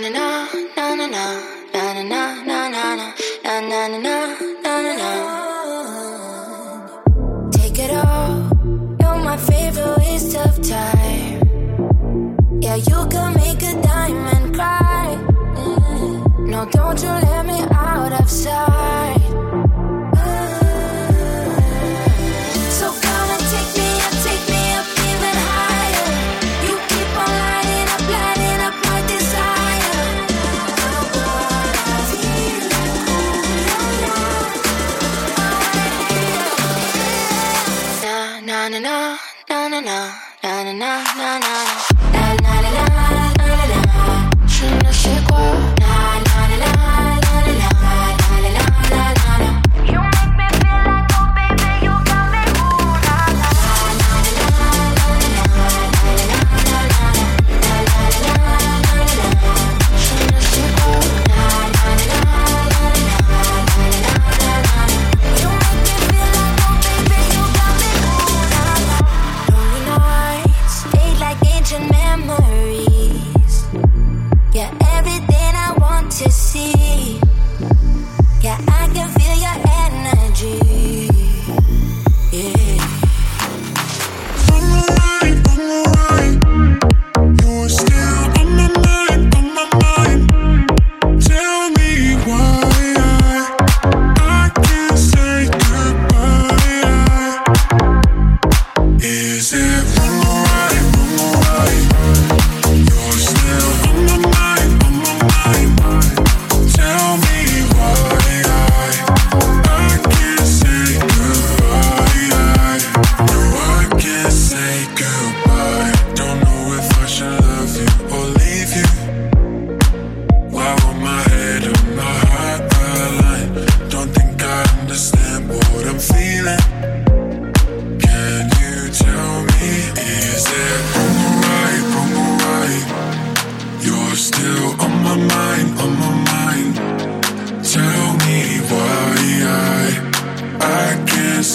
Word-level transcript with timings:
na 0.00 0.08
na 0.10 0.46
na 0.76 0.94
na 0.94 1.06
na. 1.06 1.08
na 1.10 1.57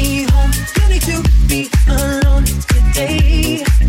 be 0.00 0.22
home. 0.32 0.52
You 0.76 0.88
need 0.88 1.02
to 1.02 1.22
be 1.46 1.68
alone 1.88 2.44
today. 2.44 3.79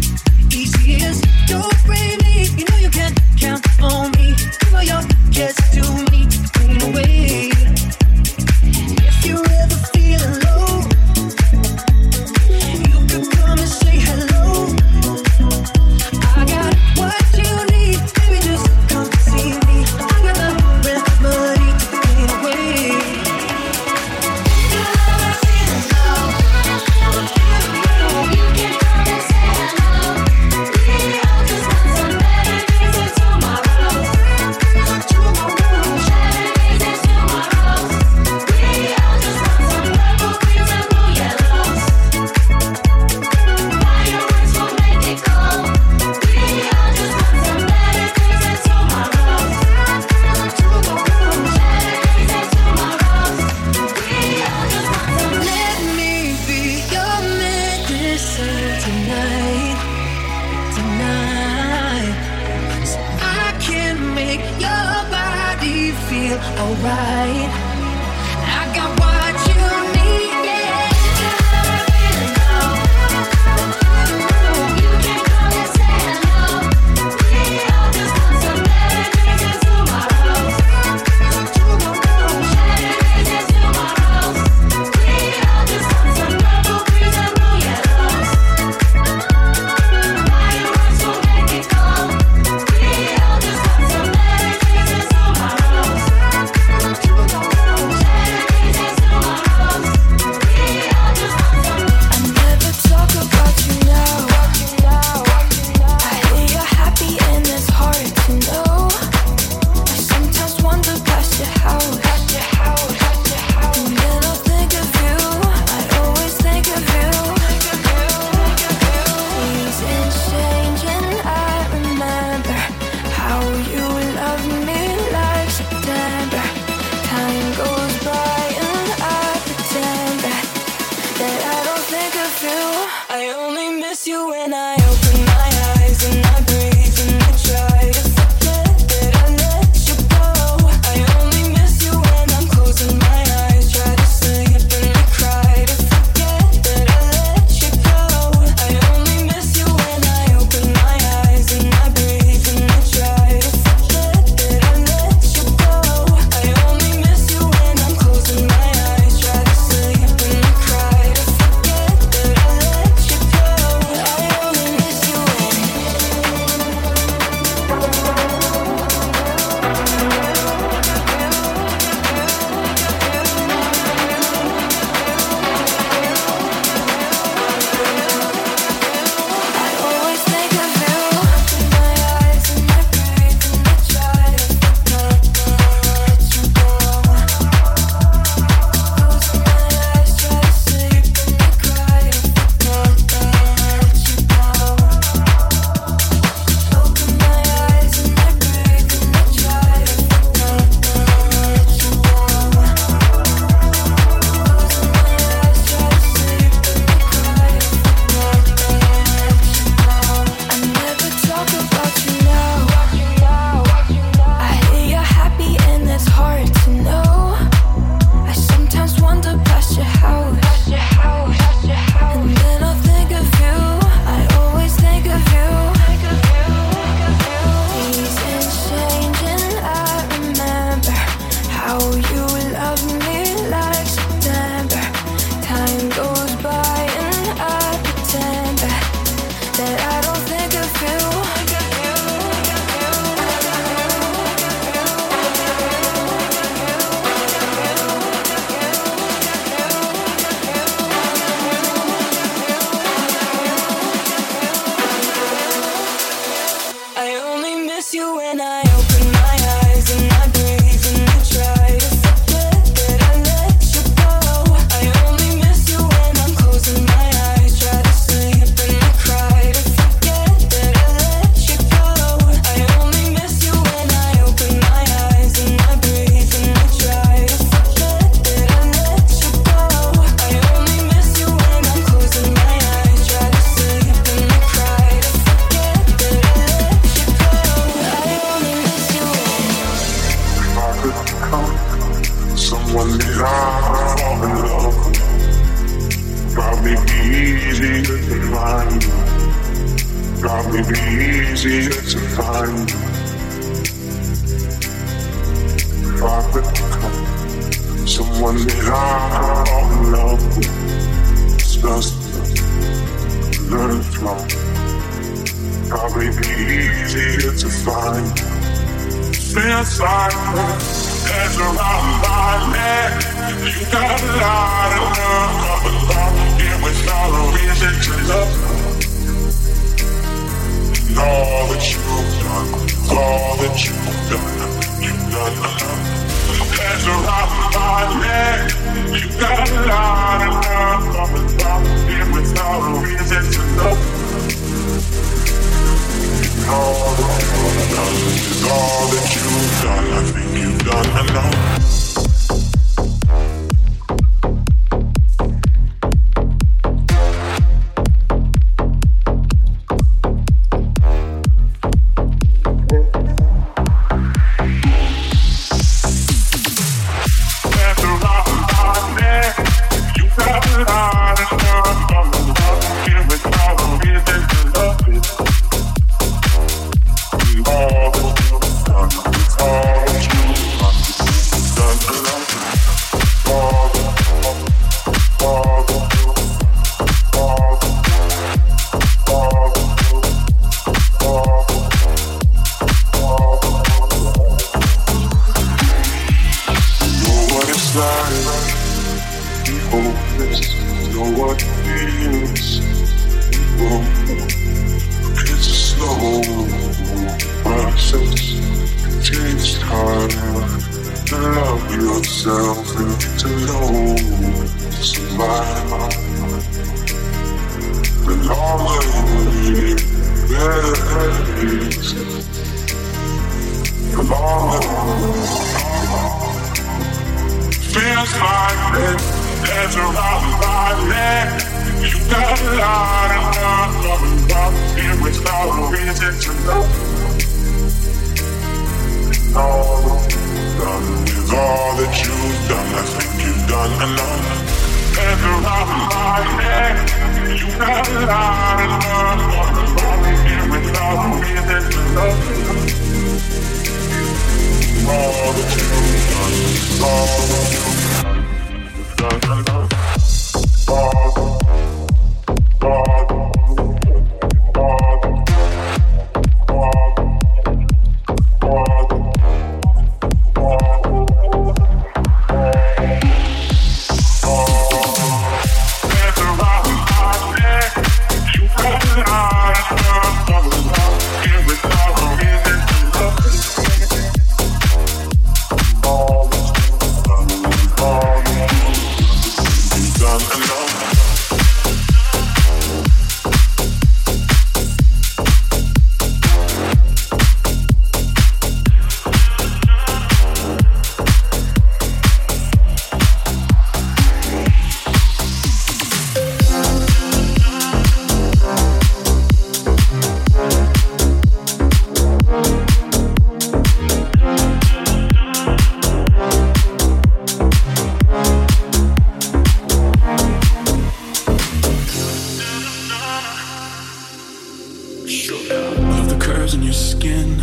Sugar. 525.08 525.72
Love 525.80 526.10
the 526.10 526.18
curves 526.20 526.54
in 526.54 526.62
your 526.64 526.74
skin. 526.74 527.40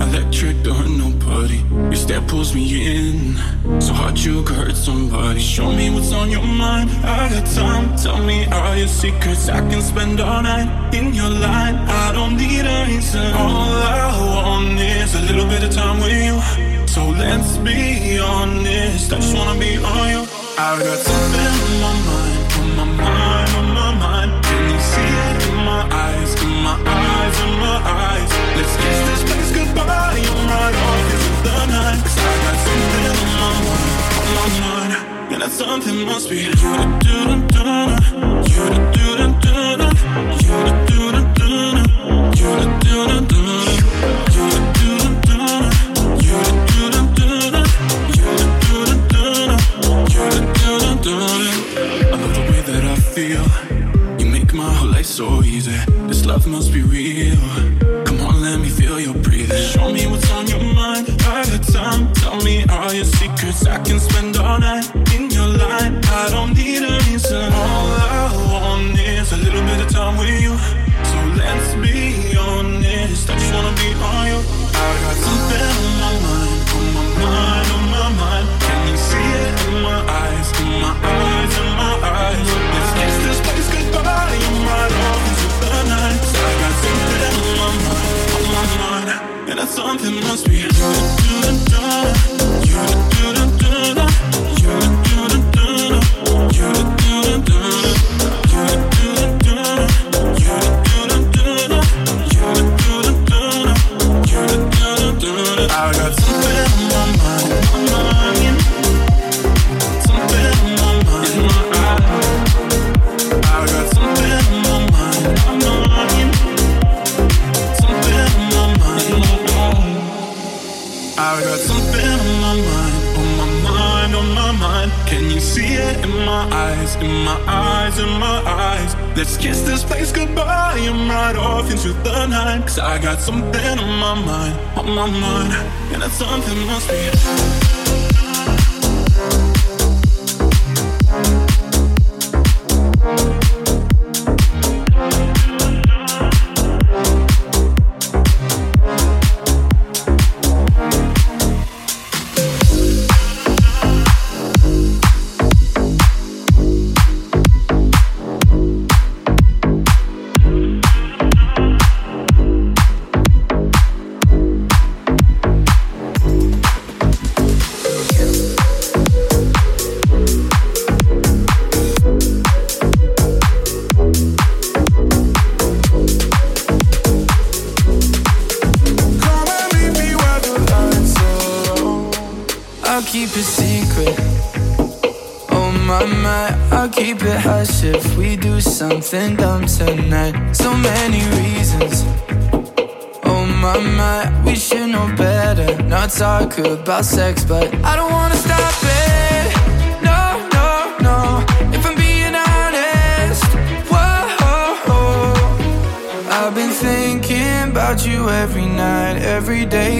Electric, 0.00 0.62
don't 0.62 0.96
nobody. 0.96 1.58
Your 1.72 1.94
step 1.94 2.26
pulls 2.28 2.54
me 2.54 2.64
in. 2.96 3.36
So 3.80 3.92
hard 3.92 4.18
you 4.18 4.42
could 4.44 4.56
hurt 4.56 4.76
somebody. 4.76 5.40
Show 5.40 5.72
me 5.72 5.90
what's 5.90 6.12
on 6.12 6.30
your 6.30 6.42
mind. 6.42 6.90
I 7.04 7.28
got 7.28 7.46
time. 7.46 7.96
Tell 7.96 8.22
me 8.22 8.46
all 8.46 8.76
your 8.76 8.88
secrets. 8.88 9.48
I 9.48 9.60
can 9.70 9.82
spend 9.82 10.20
all 10.20 10.42
night 10.42 10.94
in 10.94 11.12
your 11.12 11.28
line. 11.28 11.76
I 11.76 12.12
don't 12.12 12.36
need 12.36 12.64
a 12.64 12.86
reason. 12.86 13.32
All 13.34 13.72
I 13.72 14.06
want 14.34 14.78
is 14.80 15.14
a 15.14 15.20
little 15.22 15.46
bit 15.46 15.62
of 15.64 15.72
time 15.72 15.98
with 16.00 16.12
you. 16.12 16.86
So 16.86 17.08
let's 17.08 17.56
be 17.58 18.18
honest. 18.18 19.12
I 19.12 19.16
just 19.16 19.36
wanna 19.36 19.58
be 19.58 19.76
on 19.78 20.08
you. 20.10 20.26
I 20.58 20.78
got 20.78 20.98
something 20.98 21.54
on 21.58 21.80
my 21.80 21.92
mind, 22.06 22.52
on 22.52 22.76
my 22.76 23.04
mind. 23.04 23.39
eyes. 27.84 28.30
Let's 28.56 28.74
kiss 28.76 28.98
this 29.08 29.22
place 29.28 29.50
goodbye 29.52 30.18
and 30.18 30.50
ride 30.50 30.74
off 30.74 31.12
into 31.14 31.32
the 31.46 31.58
night. 31.66 32.00
Cause 32.04 32.18
I 32.18 32.34
got 32.44 32.56
something 32.66 33.04
on 33.10 33.18
my 33.26 33.52
mind, 33.66 34.00
on 34.20 34.28
my 34.36 34.48
mind. 34.60 34.92
And 35.32 35.40
that 35.42 35.52
something 35.52 35.98
must 36.04 36.28
be 36.28 36.50
Do-da-do-da-do-da 36.50 37.96
Do-da-do-da-do-da 38.46 39.88
Do-da-do-da-do-da 40.40 41.10
Do-da-do-da-do-da 44.10 44.80
I 52.12 52.16
love 52.16 52.34
the 52.34 52.40
way 52.50 52.60
that 52.60 52.84
I 52.84 52.96
feel. 52.96 53.46
You 54.18 54.26
make 54.30 54.52
my 54.52 54.72
whole 54.74 54.90
life 54.90 55.06
so 55.06 55.42
easy 55.42 55.89
love 56.30 56.46
must 56.46 56.72
be 56.72 56.82
real. 56.82 57.36
Come 58.04 58.20
on, 58.20 58.40
let 58.40 58.60
me 58.60 58.68
feel 58.68 59.00
your 59.00 59.14
breathing. 59.14 59.62
Show 59.72 59.92
me 59.92 60.06
what's 60.06 60.30
on 60.30 60.46
your 60.46 60.62
mind. 60.62 61.06
By 61.18 61.42
the 61.42 61.58
time, 61.72 62.12
tell 62.12 62.40
me 62.42 62.64
all 62.66 62.92
your 62.92 63.04
secrets. 63.04 63.66
I 63.66 63.82
can 63.82 63.98
spend 63.98 64.36
all 64.36 64.60
night. 64.60 64.99
something 89.70 90.14
must 90.16 90.48
be 90.48 90.62
good. 90.62 91.39
in 127.10 127.24
my 127.24 127.38
eyes, 127.46 127.98
in 127.98 128.12
my 128.18 128.38
eyes. 128.46 128.94
Let's 129.16 129.36
kiss 129.36 129.62
this 129.62 129.82
place 129.84 130.12
goodbye. 130.12 130.78
and 130.78 131.08
ride 131.08 131.36
off 131.36 131.70
into 131.70 131.92
the 132.04 132.26
night. 132.26 132.62
Cause 132.62 132.78
I 132.78 132.98
got 132.98 133.18
something 133.20 133.78
on 133.78 133.98
my 133.98 134.14
mind, 134.14 134.56
on 134.78 134.86
my 135.00 135.10
mind. 135.10 135.52
And 135.92 136.02
that 136.02 136.10
something 136.12 136.58
must 136.66 136.88
be. 136.88 137.79
Something 189.10 189.36
dumb 189.36 189.66
tonight. 189.66 190.52
So 190.52 190.72
many 190.72 191.18
reasons. 191.36 192.04
Oh 193.24 193.44
my 193.60 193.76
my, 193.98 194.42
we 194.44 194.54
should 194.54 194.88
know 194.90 195.12
better. 195.16 195.82
Not 195.82 196.10
talk 196.10 196.56
about 196.58 197.04
sex, 197.04 197.44
but 197.44 197.74
I 197.84 197.96
don't 197.96 198.12
wanna 198.12 198.29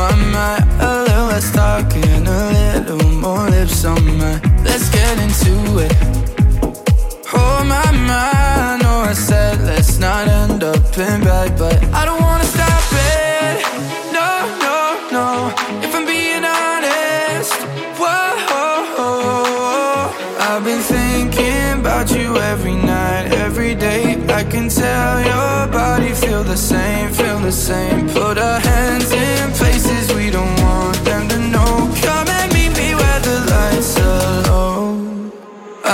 My 0.00 0.14
my, 0.32 0.56
a 0.80 1.02
little 1.04 1.26
less 1.26 1.52
talking, 1.52 2.26
a 2.26 2.40
little 2.56 3.06
more 3.24 3.50
lips 3.50 3.84
on 3.84 4.02
my. 4.16 4.40
Let's 4.64 4.88
get 4.88 5.18
into 5.18 5.52
it. 5.86 5.92
Oh 7.34 7.62
my 7.74 7.90
mind. 8.08 8.78
I 8.78 8.78
know 8.80 9.00
I 9.00 9.12
said 9.12 9.60
let's 9.60 9.98
not 9.98 10.26
end 10.26 10.64
up 10.64 10.96
in 10.96 11.22
bed, 11.22 11.58
but 11.58 11.76
I 11.92 12.06
don't 12.06 12.22
wanna 12.22 12.44
stop 12.44 12.82
it. 13.12 13.60
No, 14.16 14.30
no, 14.66 14.78
no. 15.16 15.26
If 15.84 15.94
I'm 15.94 16.06
being 16.06 16.44
honest, 16.46 17.52
whoa. 18.00 18.20
I've 20.48 20.64
been 20.64 20.80
thinking 20.80 21.80
about 21.80 22.10
you 22.10 22.38
every 22.52 22.74
night, 22.74 23.32
every 23.34 23.74
day. 23.74 24.16
I 24.32 24.44
can 24.44 24.70
tell 24.70 25.20
your 25.32 25.66
body 25.70 26.14
feel 26.14 26.42
the 26.42 26.56
same, 26.56 27.12
feel 27.12 27.38
the 27.38 27.52
same. 27.52 28.08
Put 28.08 28.38
our 28.38 28.60
hands 28.60 29.12
in 29.12 29.52
places 29.52 29.89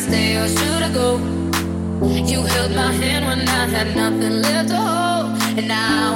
stay 0.00 0.36
or 0.36 0.48
should 0.48 0.82
I 0.82 0.90
go? 0.92 1.18
You 2.32 2.40
held 2.42 2.72
my 2.74 2.92
hand 2.92 3.24
when 3.26 3.40
I 3.48 3.66
had 3.74 3.94
nothing 3.94 4.36
left 4.40 4.68
to 4.70 4.76
hold, 4.76 5.58
and 5.58 5.68
now 5.68 6.09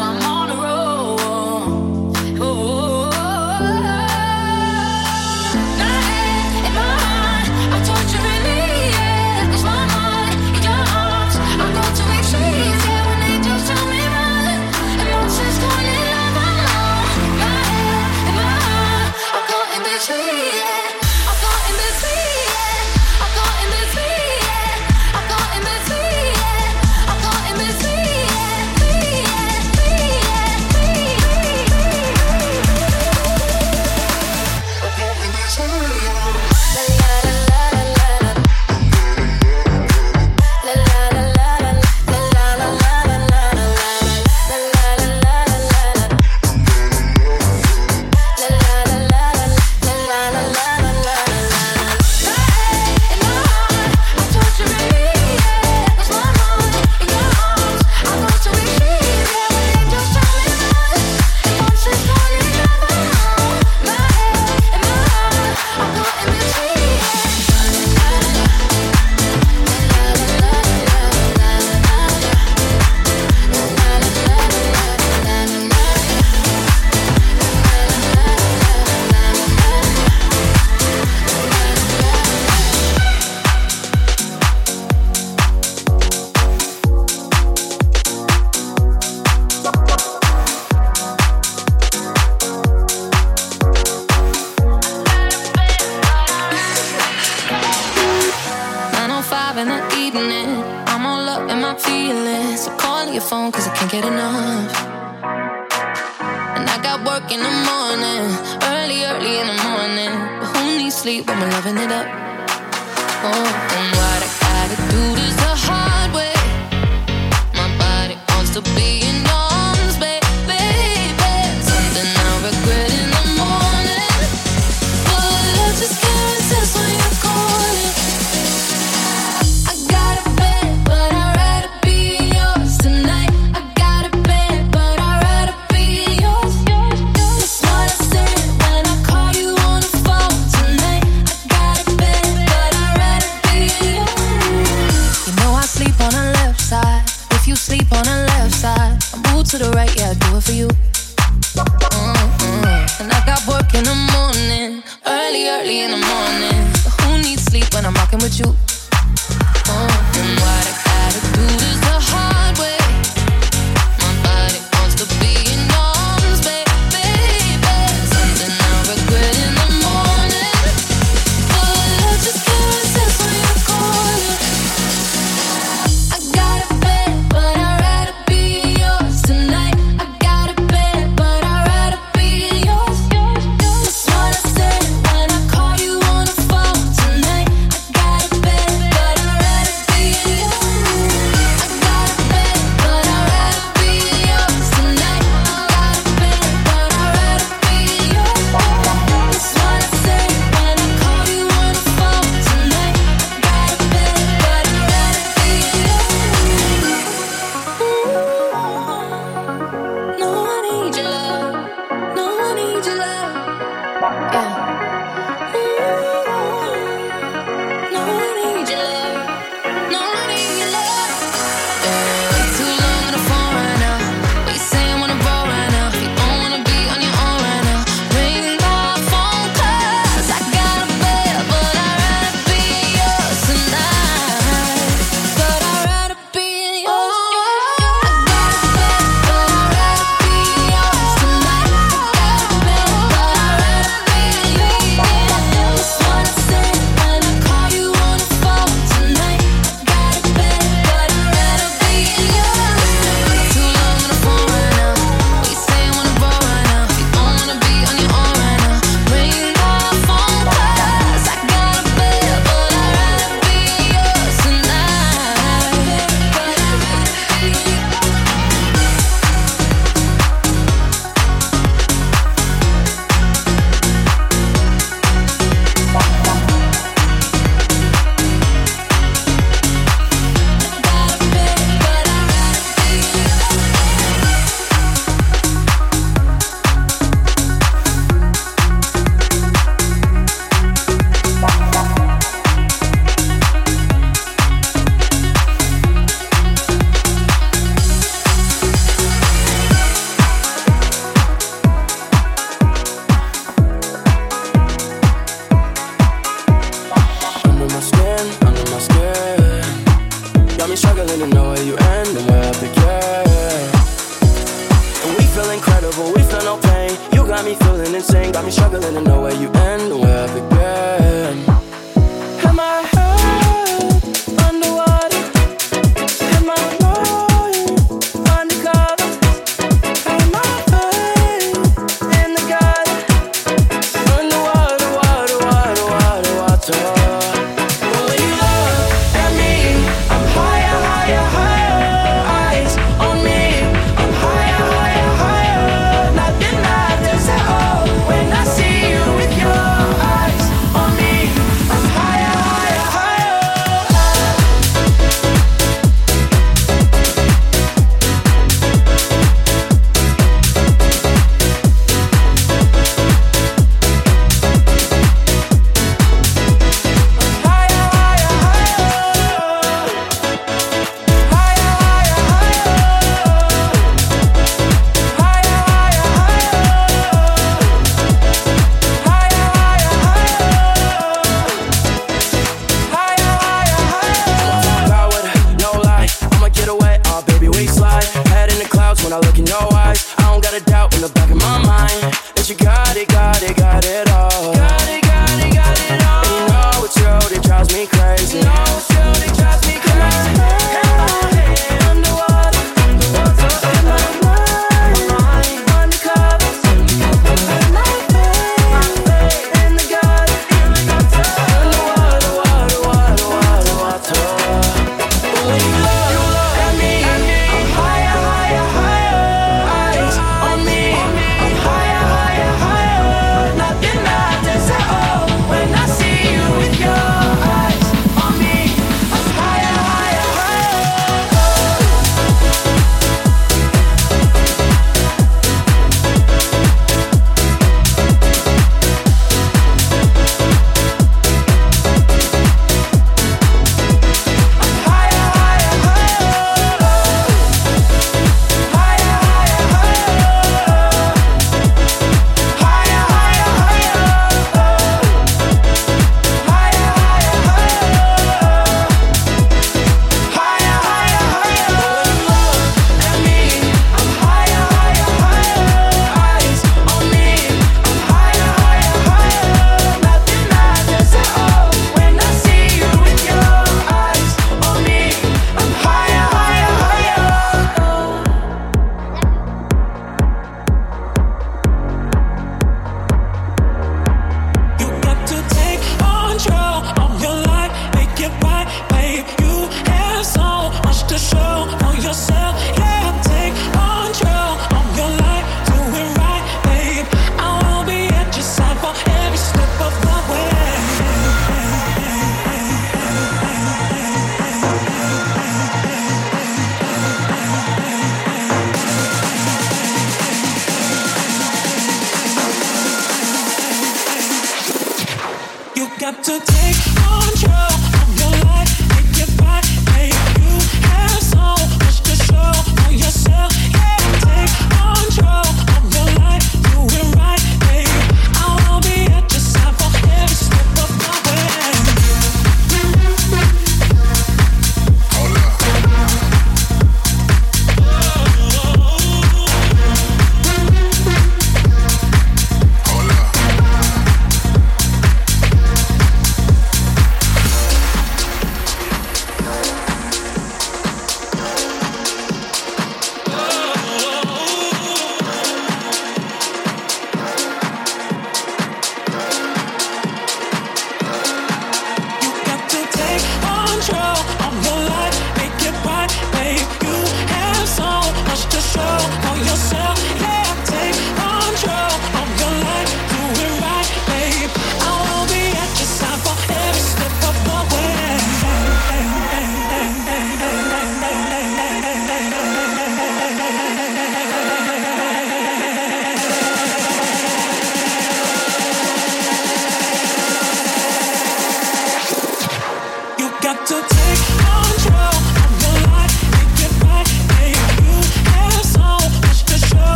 Oh, 113.27 113.31
and 113.31 113.97
what 113.97 114.04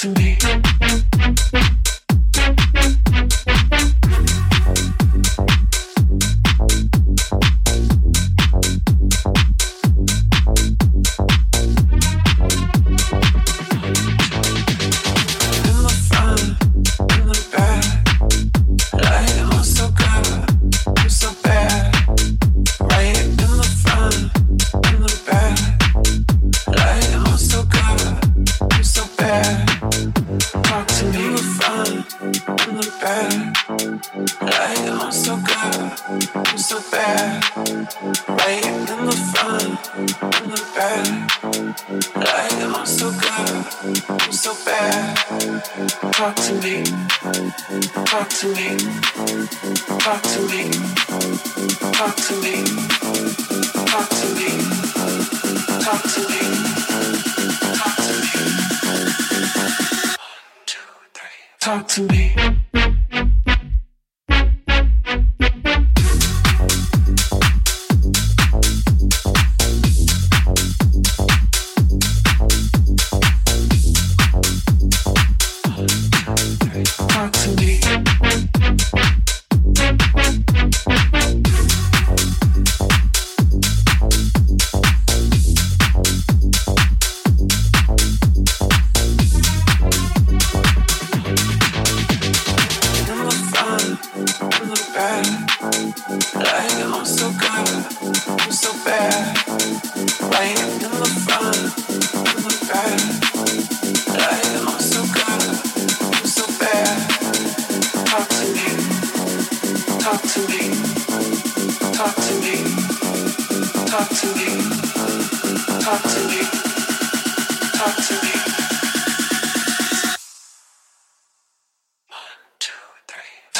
to 0.00 0.08
be 0.14 0.29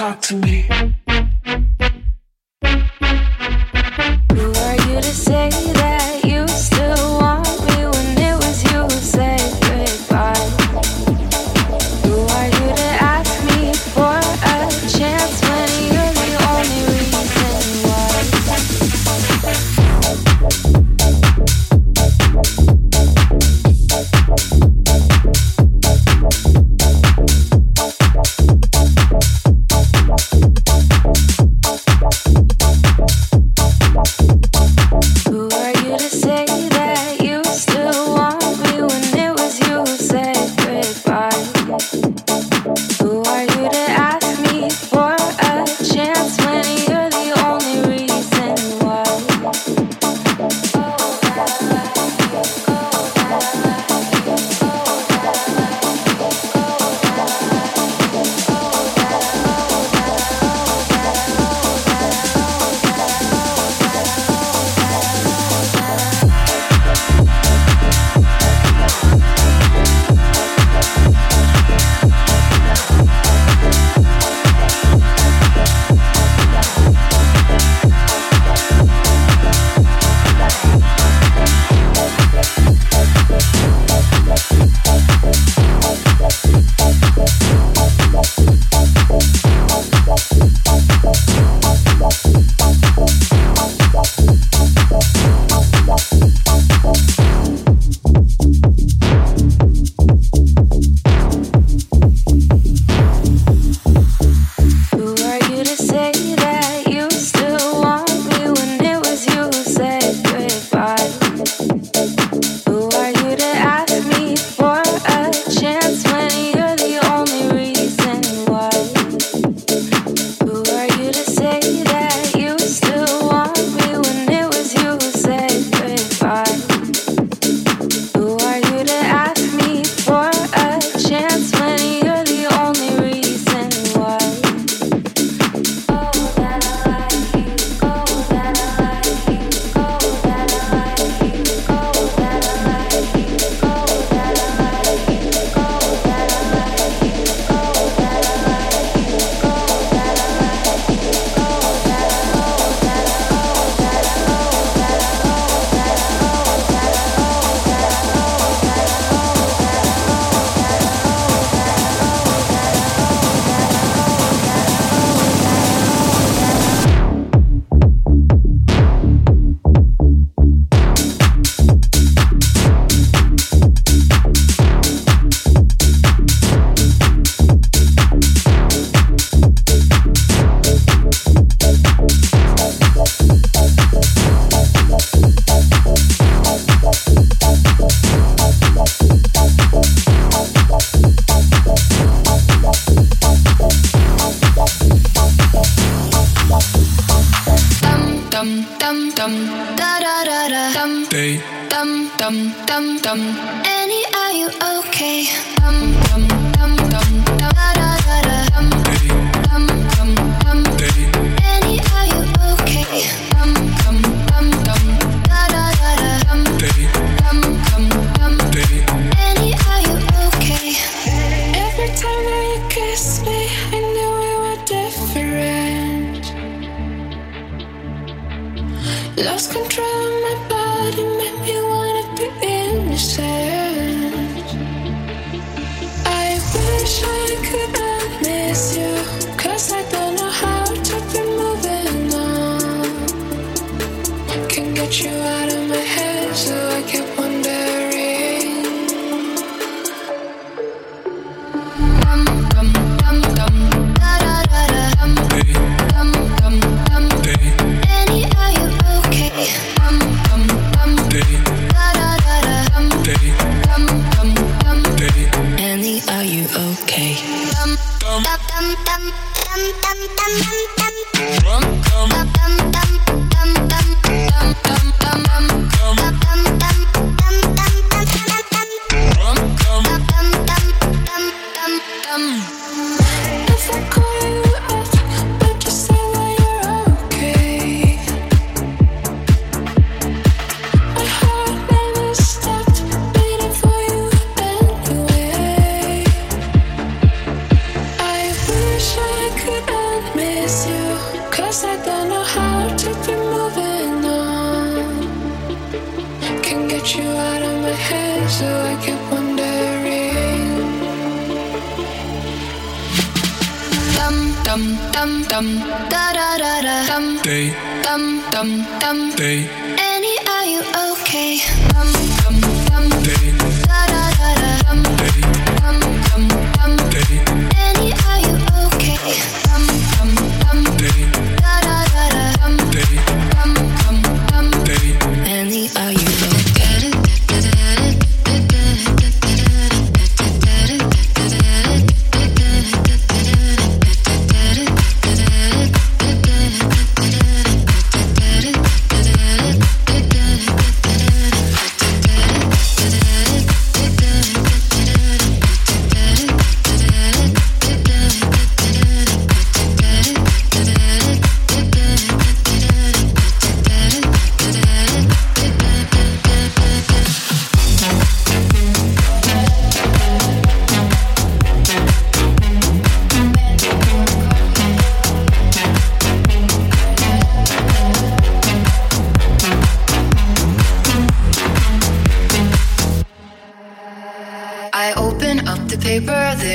talk 0.00 0.22
to 0.22 0.34
me. 0.36 0.59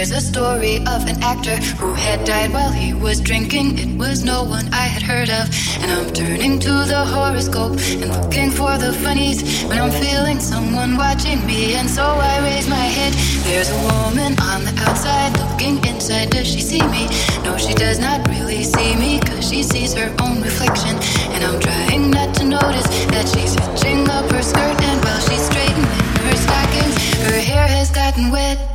There's 0.08 0.24
a 0.24 0.28
story 0.34 0.78
of 0.86 1.08
an 1.10 1.18
actor 1.24 1.58
who 1.82 1.96
had 1.96 2.24
died 2.28 2.54
while 2.54 2.72
he 2.72 2.94
was 2.94 3.20
drinking. 3.20 3.80
It 3.80 3.98
was 3.98 4.24
no 4.24 4.44
one 4.44 4.72
I 4.72 4.86
had 4.86 5.02
heard 5.02 5.32
of. 5.32 5.50
And 5.82 5.90
I'm 5.90 6.14
turning 6.14 6.60
to 6.60 6.70
the 6.86 7.04
horoscope 7.04 7.74
and 7.90 8.14
looking 8.14 8.52
for 8.52 8.78
the 8.78 8.94
funnies 8.94 9.42
when 9.64 9.80
I'm 9.82 9.90
feeling 9.90 10.40
someone 10.40 10.96
watching 10.96 11.44
me. 11.48 11.74
And 11.74 11.90
so 11.90 12.04
I 12.04 12.38
raise 12.44 12.70
my 12.70 12.86
head. 12.86 13.14
There's 13.50 13.72
a 13.72 13.80
woman 13.82 14.38
on 14.46 14.62
the 14.62 14.76
outside 14.86 15.34
looking 15.42 15.84
inside. 15.90 16.30
Does 16.30 16.46
she 16.46 16.62
see 16.62 16.86
me? 16.94 17.10
No, 17.44 17.58
she 17.58 17.74
does 17.74 17.98
not 17.98 18.28
really 18.30 18.62
see 18.62 18.96
me 18.96 19.20
because 19.20 19.50
she 19.50 19.64
sees 19.64 19.96
her 19.96 20.14
own 20.22 20.40
reflection. 20.40 21.02
And 21.34 21.44
I'm 21.44 21.60
trying 21.60 22.12
not 22.12 22.36
to 22.36 22.44
notice 22.44 22.86
that 23.10 23.26
she's 23.34 23.58
hitching 23.58 24.08
up 24.08 24.30
her 24.30 24.44
skirt. 24.44 24.78
And 24.86 25.04
while 25.04 25.22
she's 25.22 25.46
straightening 25.50 25.90
her 26.30 26.38
stockings, 26.38 26.96
her 27.26 27.40
hair 27.42 27.68
has 27.68 27.90
gotten 27.90 28.30
wet. 28.30 28.75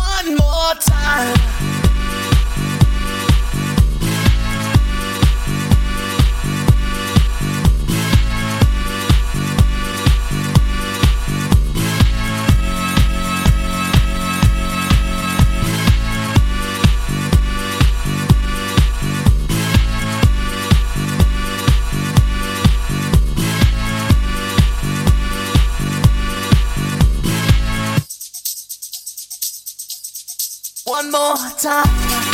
One 0.00 0.36
more 0.36 0.74
time. 0.80 1.79
More 31.20 31.50
time. 31.58 32.29